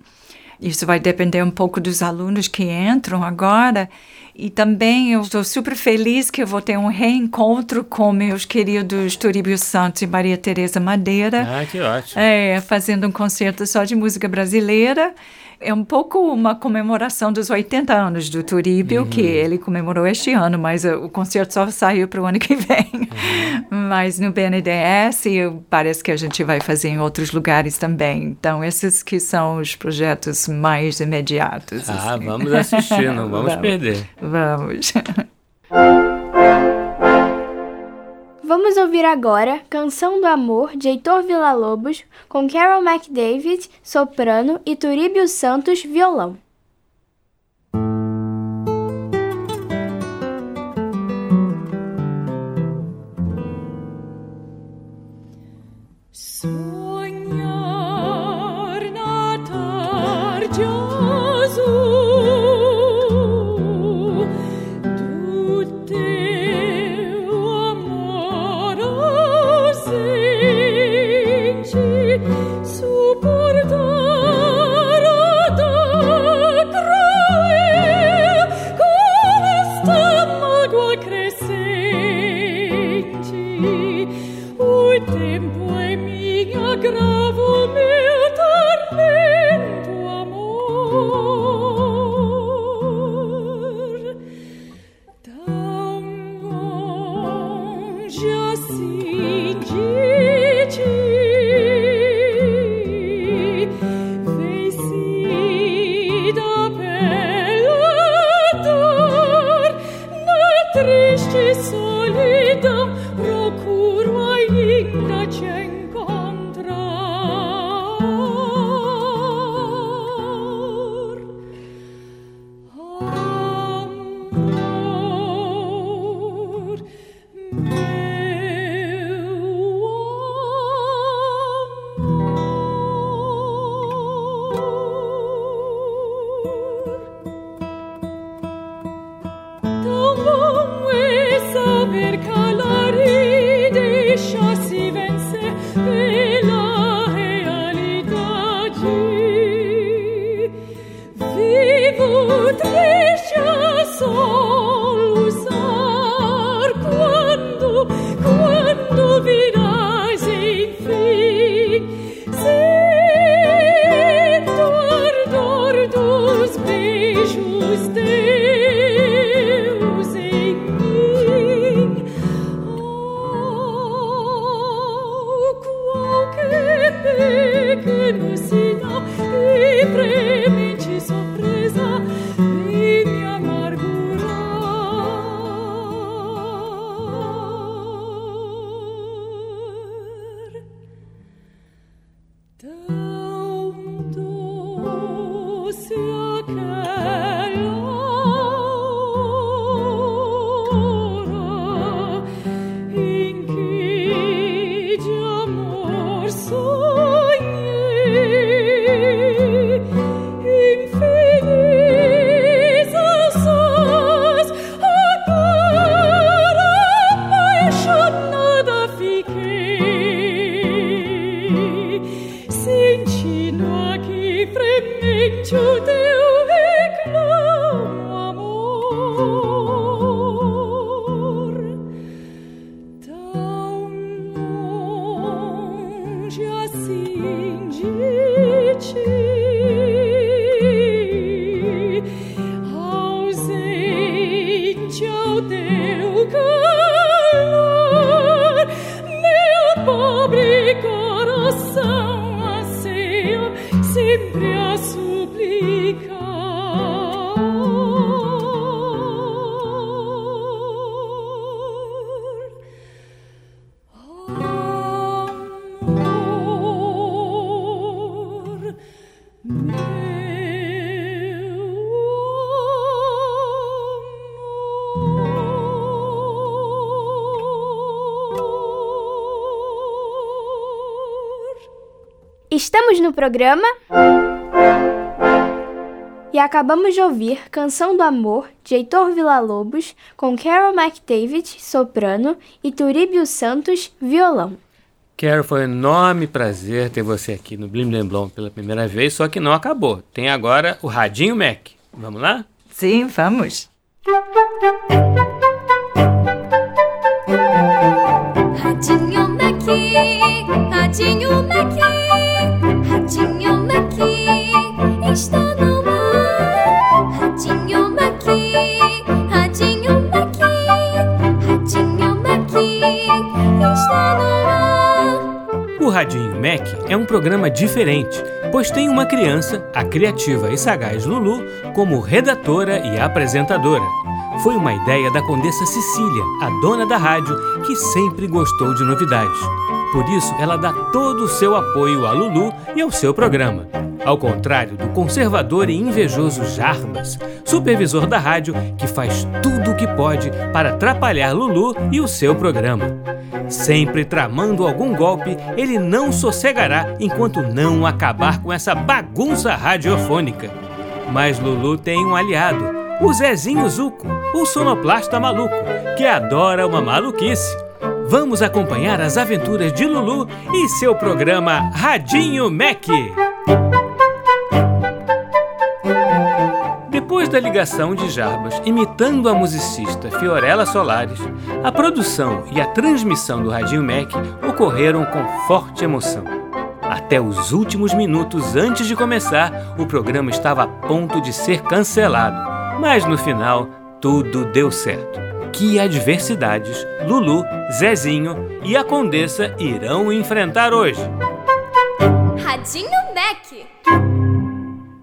[0.60, 3.90] Isso vai depender um pouco dos alunos que entram agora.
[4.36, 9.14] E também eu estou super feliz que eu vou ter um reencontro com meus queridos
[9.14, 11.46] Turíbio Santos e Maria Tereza Madeira.
[11.48, 12.20] Ah, que ótimo.
[12.20, 15.14] É, fazendo um concerto só de música brasileira
[15.64, 19.08] é um pouco uma comemoração dos 80 anos do Turíbio, uhum.
[19.08, 22.90] que ele comemorou este ano, mas o concerto só saiu para o ano que vem.
[22.92, 23.88] Uhum.
[23.88, 25.24] Mas no BNDES
[25.70, 28.24] parece que a gente vai fazer em outros lugares também.
[28.24, 31.88] Então, esses que são os projetos mais imediatos.
[31.88, 32.24] Ah, assim.
[32.24, 34.08] vamos assistir, não vamos, vamos perder.
[34.20, 34.92] Vamos.
[38.46, 45.26] Vamos ouvir agora Canção do Amor de Heitor Villa-Lobos com Carol McDavid, soprano e Turíbio
[45.26, 46.36] Santos, violão.
[178.94, 179.23] Estamos
[283.24, 283.66] programa.
[286.30, 292.70] E acabamos de ouvir Canção do Amor, de Heitor Villa-Lobos, com Carol McDavid, soprano, e
[292.70, 294.58] Turíbio Santos, violão.
[295.16, 299.14] Carol, foi um enorme prazer ter você aqui no Blim Blim Blom pela primeira vez,
[299.14, 300.02] só que não acabou.
[300.12, 301.68] Tem agora o Radinho Mac.
[301.92, 302.44] Vamos lá?
[302.70, 303.70] Sim, vamos.
[308.58, 312.03] Radinho Mac, Radinho Mac.
[313.04, 317.10] Radinho Maqui está no ar.
[317.20, 320.56] Radinho Maqui, Radinho Maqui,
[321.46, 322.80] Radinho Maqui
[323.60, 325.82] está no ar.
[325.82, 331.04] O Radinho Mac é um programa diferente, pois tem uma criança, a criativa e sagaz
[331.04, 331.44] Lulu,
[331.74, 333.84] como redatora e apresentadora.
[334.42, 337.36] Foi uma ideia da Condessa Cecília, a dona da rádio,
[337.66, 339.38] que sempre gostou de novidades.
[339.94, 343.68] Por isso, ela dá todo o seu apoio a Lulu e ao seu programa.
[344.04, 349.86] Ao contrário do conservador e invejoso Jarbas, supervisor da rádio, que faz tudo o que
[349.86, 352.86] pode para atrapalhar Lulu e o seu programa.
[353.48, 360.50] Sempre tramando algum golpe, ele não sossegará enquanto não acabar com essa bagunça radiofônica.
[361.12, 362.64] Mas Lulu tem um aliado,
[363.00, 365.54] o Zezinho Zuco, o sonoplasta maluco,
[365.96, 367.56] que adora uma maluquice.
[368.06, 372.86] Vamos acompanhar as aventuras de Lulu e seu programa Radinho Mac.
[376.90, 381.18] Depois da ligação de Jarbas imitando a musicista Fiorella Solares,
[381.62, 384.12] a produção e a transmissão do Radinho Mac
[384.46, 386.24] ocorreram com forte emoção.
[386.82, 392.78] Até os últimos minutos antes de começar, o programa estava a ponto de ser cancelado,
[392.80, 393.66] mas no final
[393.98, 401.00] tudo deu certo que adversidades Lulu, Zezinho e a Condessa irão enfrentar hoje.
[402.42, 403.68] Radinho Mac.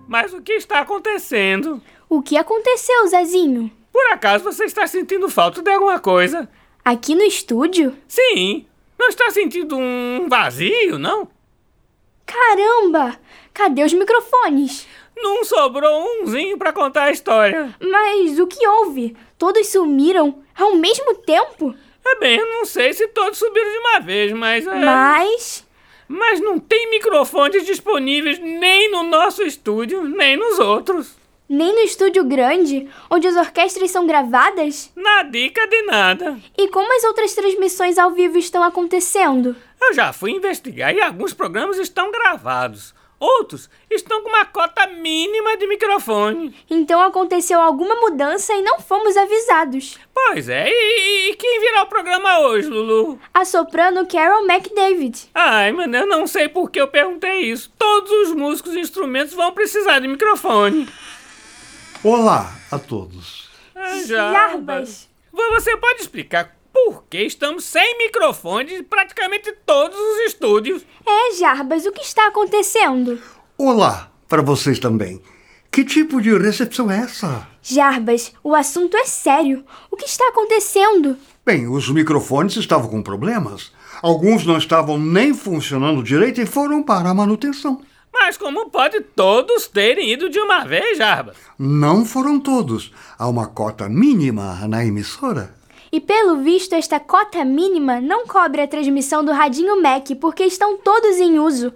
[0.10, 1.82] Mas o que está acontecendo?
[2.10, 3.72] O que aconteceu, Zezinho?
[3.94, 6.50] Por acaso você está sentindo falta de alguma coisa?
[6.84, 7.96] Aqui no estúdio?
[8.06, 8.66] Sim.
[9.00, 11.30] Não está sentindo um vazio, não?
[12.26, 13.18] Caramba!
[13.54, 14.86] Cadê os microfones?
[15.16, 17.76] Não sobrou umzinho para contar a história.
[17.80, 19.16] Mas o que houve?
[19.42, 21.74] Todos sumiram ao mesmo tempo?
[22.06, 24.68] É bem, eu não sei se todos subiram de uma vez, mas.
[24.68, 24.76] É...
[24.76, 25.68] Mas.
[26.08, 31.16] Mas não tem microfones disponíveis nem no nosso estúdio, nem nos outros.
[31.50, 34.92] Nem no estúdio grande, onde as orquestras são gravadas?
[34.96, 36.38] Na dica de nada.
[36.56, 39.56] E como as outras transmissões ao vivo estão acontecendo?
[39.82, 42.94] Eu já fui investigar e alguns programas estão gravados.
[43.22, 46.56] Outros estão com uma cota mínima de microfone.
[46.68, 50.00] Então aconteceu alguma mudança e não fomos avisados.
[50.12, 53.20] Pois é, e, e quem virá o programa hoje, Lulu?
[53.32, 55.30] A soprano Carol McDavid.
[55.36, 57.72] Ai, mano, eu não sei por que eu perguntei isso.
[57.78, 60.90] Todos os músicos e instrumentos vão precisar de microfone.
[62.04, 63.52] Olá a todos.
[63.76, 65.08] Ah, Jarbas.
[65.32, 66.56] Você pode explicar
[66.86, 70.84] porque estamos sem microfone em praticamente todos os estúdios.
[71.06, 73.20] É, Jarbas, o que está acontecendo?
[73.58, 75.22] Olá, para vocês também.
[75.72, 77.48] Que tipo de recepção é essa?
[77.62, 79.64] Jarbas, o assunto é sério.
[79.90, 81.18] O que está acontecendo?
[81.46, 83.72] Bem, os microfones estavam com problemas.
[84.02, 87.82] Alguns não estavam nem funcionando direito e foram para a manutenção.
[88.12, 91.38] Mas como pode todos terem ido de uma vez, Jarbas?
[91.58, 92.92] Não foram todos.
[93.18, 95.61] Há uma cota mínima na emissora.
[95.92, 100.78] E pelo visto, esta cota mínima não cobre a transmissão do Radinho Mac, porque estão
[100.78, 101.74] todos em uso.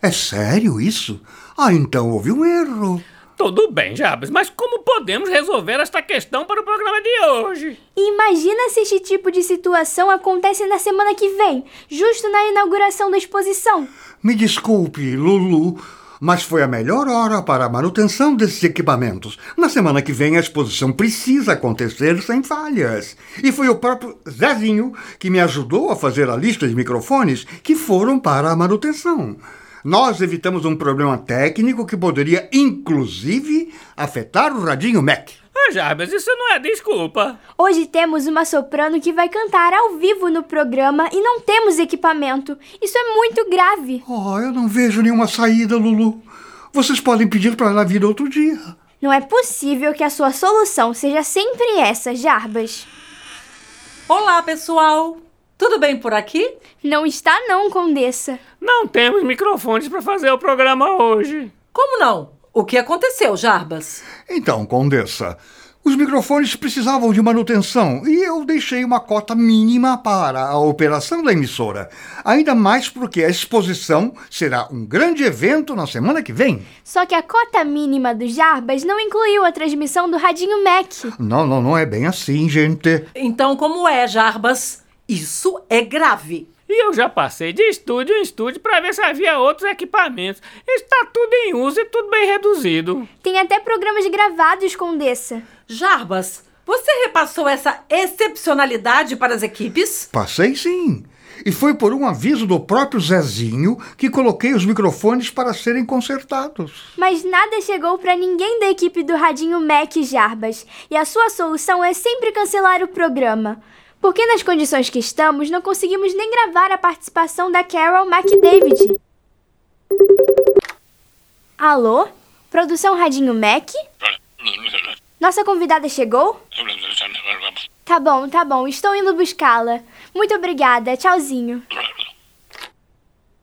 [0.00, 1.20] É sério isso?
[1.58, 3.02] Ah, então houve um erro.
[3.36, 7.78] Tudo bem, Jarbas, mas como podemos resolver esta questão para o programa de hoje?
[7.94, 13.18] Imagina se este tipo de situação acontece na semana que vem, justo na inauguração da
[13.18, 13.86] exposição.
[14.22, 15.78] Me desculpe, Lulu,
[16.20, 19.38] mas foi a melhor hora para a manutenção desses equipamentos.
[19.56, 23.16] Na semana que vem a exposição precisa acontecer sem falhas.
[23.42, 27.74] E foi o próprio Zezinho que me ajudou a fazer a lista de microfones que
[27.74, 29.36] foram para a manutenção.
[29.84, 35.30] Nós evitamos um problema técnico que poderia, inclusive, afetar o radinho Mac.
[35.58, 37.40] Ah, Jarbas, isso não é desculpa.
[37.56, 42.58] Hoje temos uma soprano que vai cantar ao vivo no programa e não temos equipamento.
[42.80, 44.04] Isso é muito grave.
[44.06, 46.22] Oh, eu não vejo nenhuma saída, Lulu.
[46.72, 48.58] Vocês podem pedir para ela vir outro dia.
[49.00, 52.86] Não é possível que a sua solução seja sempre essa, Jarbas.
[54.06, 55.16] Olá, pessoal!
[55.56, 56.54] Tudo bem por aqui?
[56.84, 58.38] Não está não, Condessa.
[58.60, 61.50] Não temos microfones para fazer o programa hoje.
[61.72, 62.35] Como não?
[62.56, 64.02] O que aconteceu, Jarbas?
[64.30, 65.36] Então, Condessa,
[65.84, 71.34] os microfones precisavam de manutenção e eu deixei uma cota mínima para a operação da
[71.34, 71.90] emissora.
[72.24, 76.64] Ainda mais porque a exposição será um grande evento na semana que vem.
[76.82, 80.94] Só que a cota mínima do Jarbas não incluiu a transmissão do Radinho Mac.
[81.18, 83.04] Não, não, não é bem assim, gente.
[83.14, 84.82] Então, como é, Jarbas?
[85.06, 86.48] Isso é grave.
[86.68, 90.42] E eu já passei de estúdio em estúdio para ver se havia outros equipamentos.
[90.66, 93.08] Está tudo em uso e tudo bem reduzido.
[93.22, 95.42] Tem até programas gravados, Condessa.
[95.68, 100.08] Jarbas, você repassou essa excepcionalidade para as equipes?
[100.10, 101.04] Passei sim.
[101.44, 106.92] E foi por um aviso do próprio Zezinho que coloquei os microfones para serem consertados.
[106.96, 110.66] Mas nada chegou para ninguém da equipe do Radinho Mac Jarbas.
[110.90, 113.62] E a sua solução é sempre cancelar o programa.
[114.06, 119.00] Porque nas condições que estamos, não conseguimos nem gravar a participação da Carol McDavid.
[121.58, 122.06] Alô?
[122.48, 123.68] Produção Radinho Mac?
[125.18, 126.40] Nossa convidada chegou?
[127.84, 129.80] Tá bom, tá bom, estou indo buscá-la.
[130.14, 131.60] Muito obrigada, tchauzinho.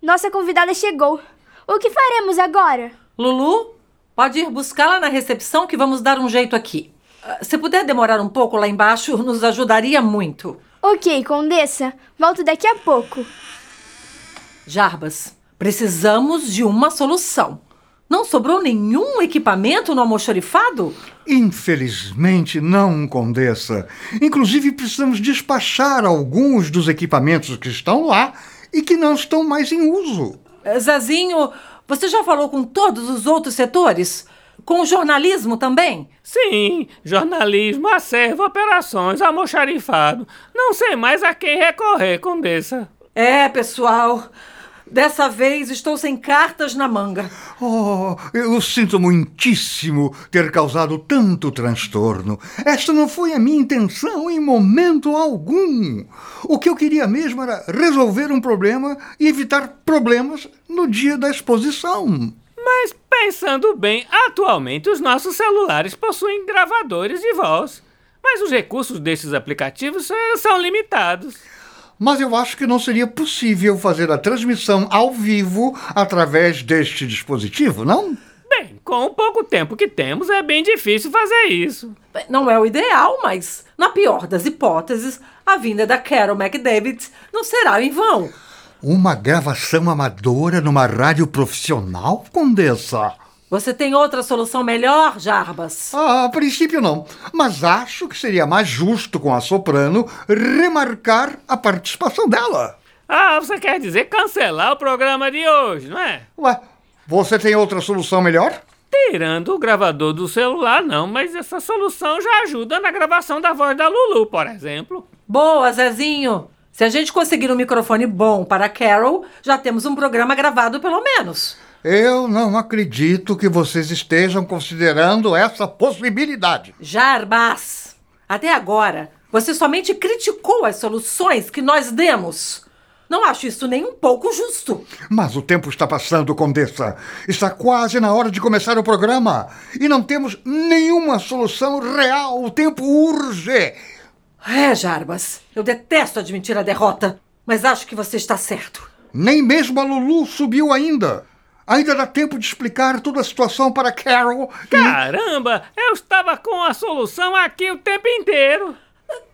[0.01, 1.19] Nossa convidada chegou.
[1.67, 2.89] O que faremos agora?
[3.19, 3.75] Lulu,
[4.15, 6.92] pode ir buscá-la na recepção que vamos dar um jeito aqui.
[7.25, 10.57] Ah, Se puder demorar um pouco lá embaixo, nos ajudaria muito.
[10.81, 13.25] Ok, Condessa, volto daqui a pouco.
[14.67, 17.61] Jarbas, precisamos de uma solução.
[18.09, 20.93] Não sobrou nenhum equipamento no almoxorifado?
[21.27, 23.87] Infelizmente não, Condessa.
[24.21, 28.33] Inclusive, precisamos despachar alguns dos equipamentos que estão lá
[28.73, 30.37] e que não estão mais em uso.
[30.63, 31.51] Eh, Zezinho,
[31.87, 34.25] você já falou com todos os outros setores?
[34.65, 36.09] Com o jornalismo também?
[36.21, 40.27] Sim, jornalismo, acervo, operações, almoxarifado.
[40.55, 42.89] Não sei mais a quem recorrer, Condessa.
[43.13, 44.31] É, pessoal.
[44.89, 47.29] Dessa vez estou sem cartas na manga.
[47.59, 52.39] Oh, eu sinto muitíssimo ter causado tanto transtorno.
[52.63, 56.03] Esta não foi a minha intenção em momento algum.
[56.43, 61.29] O que eu queria mesmo era resolver um problema e evitar problemas no dia da
[61.29, 62.31] exposição.
[62.63, 67.83] Mas pensando bem, atualmente os nossos celulares possuem gravadores de voz.
[68.23, 71.35] Mas os recursos desses aplicativos eh, são limitados.
[71.99, 77.85] Mas eu acho que não seria possível fazer a transmissão ao vivo através deste dispositivo,
[77.85, 78.17] não?
[78.49, 81.95] Bem, com o pouco tempo que temos, é bem difícil fazer isso.
[82.29, 87.43] Não é o ideal, mas, na pior das hipóteses, a vinda da Carol McDavid não
[87.43, 88.31] será em vão.
[88.85, 93.13] Uma gravação amadora numa rádio profissional, Condessa?
[93.49, 95.93] Você tem outra solução melhor, Jarbas?
[95.93, 101.55] Ah, a princípio não, mas acho que seria mais justo com a soprano remarcar a
[101.55, 102.77] participação dela.
[103.07, 106.23] Ah, você quer dizer cancelar o programa de hoje, não é?
[106.37, 106.59] Ué,
[107.07, 108.51] você tem outra solução melhor?
[108.91, 113.77] Tirando o gravador do celular, não, mas essa solução já ajuda na gravação da voz
[113.77, 115.07] da Lulu, por exemplo.
[115.25, 116.49] Boa, Zezinho.
[116.73, 120.79] Se a gente conseguir um microfone bom para a Carol, já temos um programa gravado
[120.79, 121.55] pelo menos.
[121.83, 126.73] Eu não acredito que vocês estejam considerando essa possibilidade.
[126.81, 127.95] Jarbas,
[128.27, 132.65] até agora, Você somente criticou as soluções que nós demos.
[133.09, 134.85] Não acho isso nem um pouco justo.
[135.09, 136.95] Mas o tempo está passando, Condessa.
[137.27, 139.47] Está quase na hora de começar o programa.
[139.79, 142.43] E não temos nenhuma solução real.
[142.43, 143.73] O tempo urge.
[144.47, 148.89] É, Jarbas, eu detesto admitir a derrota, mas acho que você está certo.
[149.13, 151.25] Nem mesmo a Lulu subiu ainda.
[151.65, 154.51] Ainda dá tempo de explicar toda a situação para Carol.
[154.65, 158.75] e- Caramba, eu estava com a solução aqui o tempo inteiro.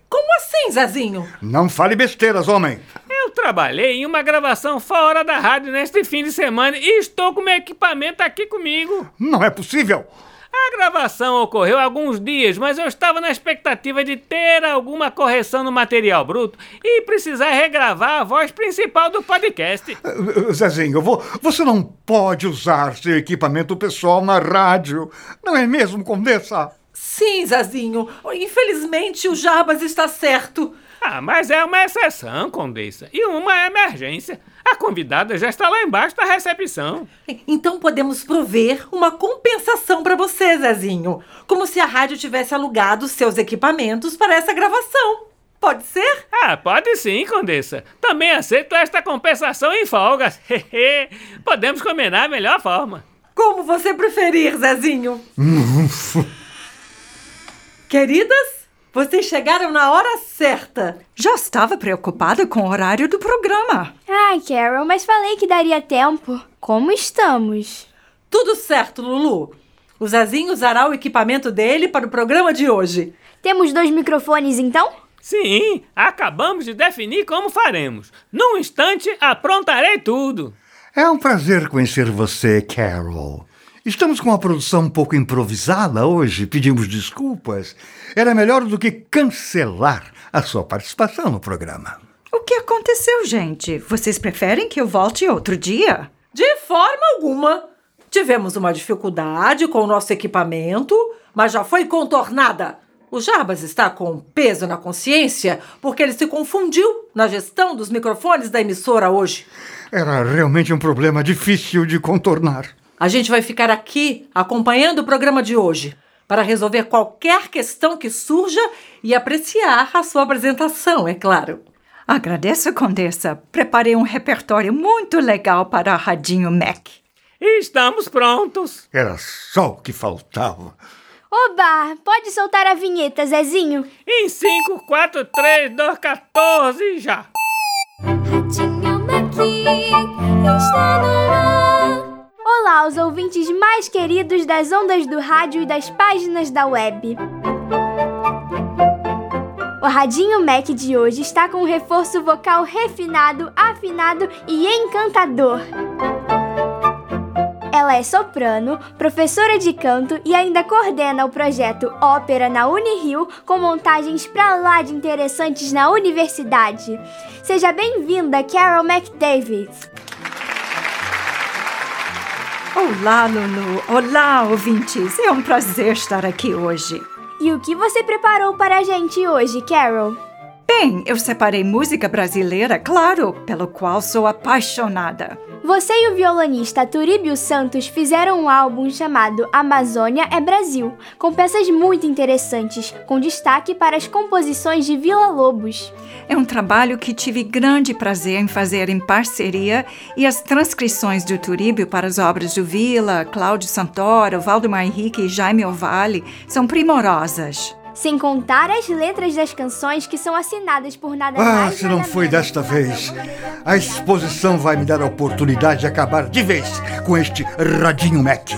[0.08, 1.28] Como assim, Zezinho?
[1.42, 2.80] Não fale besteiras, homem.
[3.10, 7.42] Eu trabalhei em uma gravação fora da rádio neste fim de semana e estou com
[7.42, 9.08] meu equipamento aqui comigo.
[9.20, 10.06] Não é possível.
[10.52, 15.64] A gravação ocorreu há alguns dias, mas eu estava na expectativa de ter alguma correção
[15.64, 19.98] no material bruto e precisar regravar a voz principal do podcast.
[20.04, 25.12] Uh, Zezinho, vo- você não pode usar seu equipamento pessoal na rádio.
[25.44, 26.72] Não é mesmo, Condessa?
[27.02, 28.10] Sim, Zezinho.
[28.34, 30.76] Infelizmente, o Jarbas está certo.
[31.00, 34.38] Ah, mas é uma exceção, Condessa, e uma emergência.
[34.66, 37.08] A convidada já está lá embaixo da recepção.
[37.48, 41.24] Então podemos prover uma compensação para você, Zezinho.
[41.48, 45.28] Como se a rádio tivesse alugado seus equipamentos para essa gravação.
[45.58, 46.28] Pode ser?
[46.44, 47.82] Ah, pode sim, Condessa.
[48.02, 50.38] Também aceito esta compensação em folgas.
[51.46, 53.06] Podemos combinar a melhor forma.
[53.34, 55.22] Como você preferir, Zezinho.
[57.90, 61.00] Queridas, vocês chegaram na hora certa.
[61.16, 63.96] Já estava preocupada com o horário do programa.
[64.08, 66.40] Ai, Carol, mas falei que daria tempo.
[66.60, 67.88] Como estamos?
[68.30, 69.56] Tudo certo, Lulu.
[70.00, 73.12] O Zezinho usará o equipamento dele para o programa de hoje.
[73.42, 74.92] Temos dois microfones, então?
[75.20, 78.14] Sim, acabamos de definir como faremos.
[78.32, 80.54] Num instante, aprontarei tudo.
[80.96, 83.49] É um prazer conhecer você, Carol.
[83.86, 87.78] Estamos com uma produção um pouco improvisada hoje, pedimos desculpas.
[88.14, 91.98] Era melhor do que cancelar a sua participação no programa.
[92.32, 93.78] O que aconteceu, gente?
[93.78, 96.12] Vocês preferem que eu volte outro dia?
[96.34, 97.70] De forma alguma.
[98.12, 100.96] Tivemos uma dificuldade com o nosso equipamento,
[101.34, 102.78] mas já foi contornada.
[103.10, 108.50] O Jarbas está com peso na consciência porque ele se confundiu na gestão dos microfones
[108.50, 109.48] da emissora hoje.
[109.90, 112.79] Era realmente um problema difícil de contornar.
[113.00, 115.98] A gente vai ficar aqui acompanhando o programa de hoje
[116.28, 118.62] para resolver qualquer questão que surja
[119.02, 121.64] e apreciar a sua apresentação, é claro.
[122.06, 123.42] Agradeço, Condessa.
[123.52, 126.90] Preparei um repertório muito legal para a Radinho Mac.
[127.40, 128.90] Estamos prontos.
[128.92, 130.76] Era só o que faltava.
[131.32, 131.96] Oba!
[132.04, 133.86] Pode soltar a vinheta, Zezinho?
[134.06, 137.28] Em 5, 4, 3, 2, 14, já.
[138.02, 139.66] Ratinho Maqui
[140.58, 141.49] está no ar.
[142.72, 147.18] Olá, os ouvintes mais queridos das ondas do rádio e das páginas da web.
[149.82, 155.62] O Radinho Mac de hoje está com um reforço vocal refinado, afinado e encantador.
[157.74, 163.58] Ela é soprano, professora de canto e ainda coordena o projeto Ópera na Unirio com
[163.58, 167.00] montagens pra lá de interessantes na universidade.
[167.42, 169.72] Seja bem-vinda, Carol McDavid.
[172.76, 173.82] Olá, Lulu.
[173.90, 175.18] Olá, ouvintes.
[175.18, 177.02] É um prazer estar aqui hoje.
[177.42, 180.16] E o que você preparou para a gente hoje, Carol?
[180.68, 185.36] Bem, eu separei música brasileira, claro, pelo qual sou apaixonada.
[185.64, 191.70] Você e o violonista Turíbio Santos fizeram um álbum chamado Amazônia é Brasil, com peças
[191.70, 195.94] muito interessantes, com destaque para as composições de Vila Lobos.
[196.30, 199.86] É um trabalho que tive grande prazer em fazer em parceria
[200.16, 205.30] e as transcrições do Turíbio para as obras do Vila, Cláudio Santoro, Valdemar Henrique e
[205.30, 207.76] Jaime Ovalle são primorosas.
[207.94, 212.04] Sem contar as letras das canções que são assinadas por nada Ah, mais se não
[212.04, 213.14] foi desta vez.
[213.66, 217.44] A exposição vai me dar a oportunidade de acabar de vez com este
[217.82, 218.52] Radinho Mac.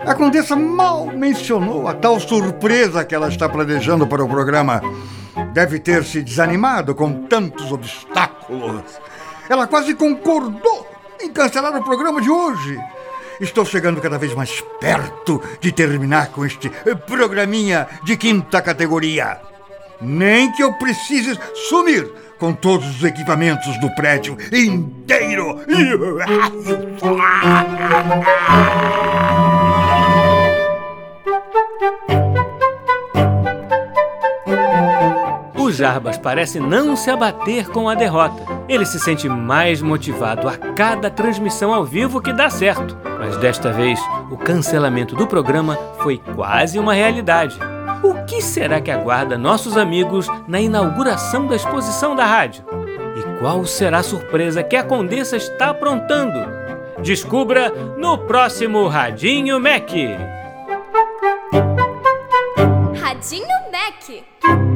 [0.00, 4.80] A Condessa mal mencionou a tal surpresa que ela está planejando para o programa.
[5.52, 8.84] Deve ter se desanimado com tantos obstáculos.
[9.48, 10.86] Ela quase concordou
[11.20, 12.78] em cancelar o programa de hoje.
[13.40, 16.70] Estou chegando cada vez mais perto de terminar com este
[17.06, 19.40] programinha de quinta categoria.
[20.00, 25.60] Nem que eu precise sumir com todos os equipamentos do prédio inteiro.
[35.76, 38.42] Jarbas parece não se abater com a derrota.
[38.68, 42.96] Ele se sente mais motivado a cada transmissão ao vivo que dá certo.
[43.18, 44.00] Mas desta vez,
[44.30, 47.58] o cancelamento do programa foi quase uma realidade.
[48.02, 52.64] O que será que aguarda nossos amigos na inauguração da exposição da rádio?
[53.16, 56.38] E qual será a surpresa que a Condessa está aprontando?
[57.02, 59.90] Descubra no próximo Radinho Mac.
[63.00, 64.75] Radinho Mac.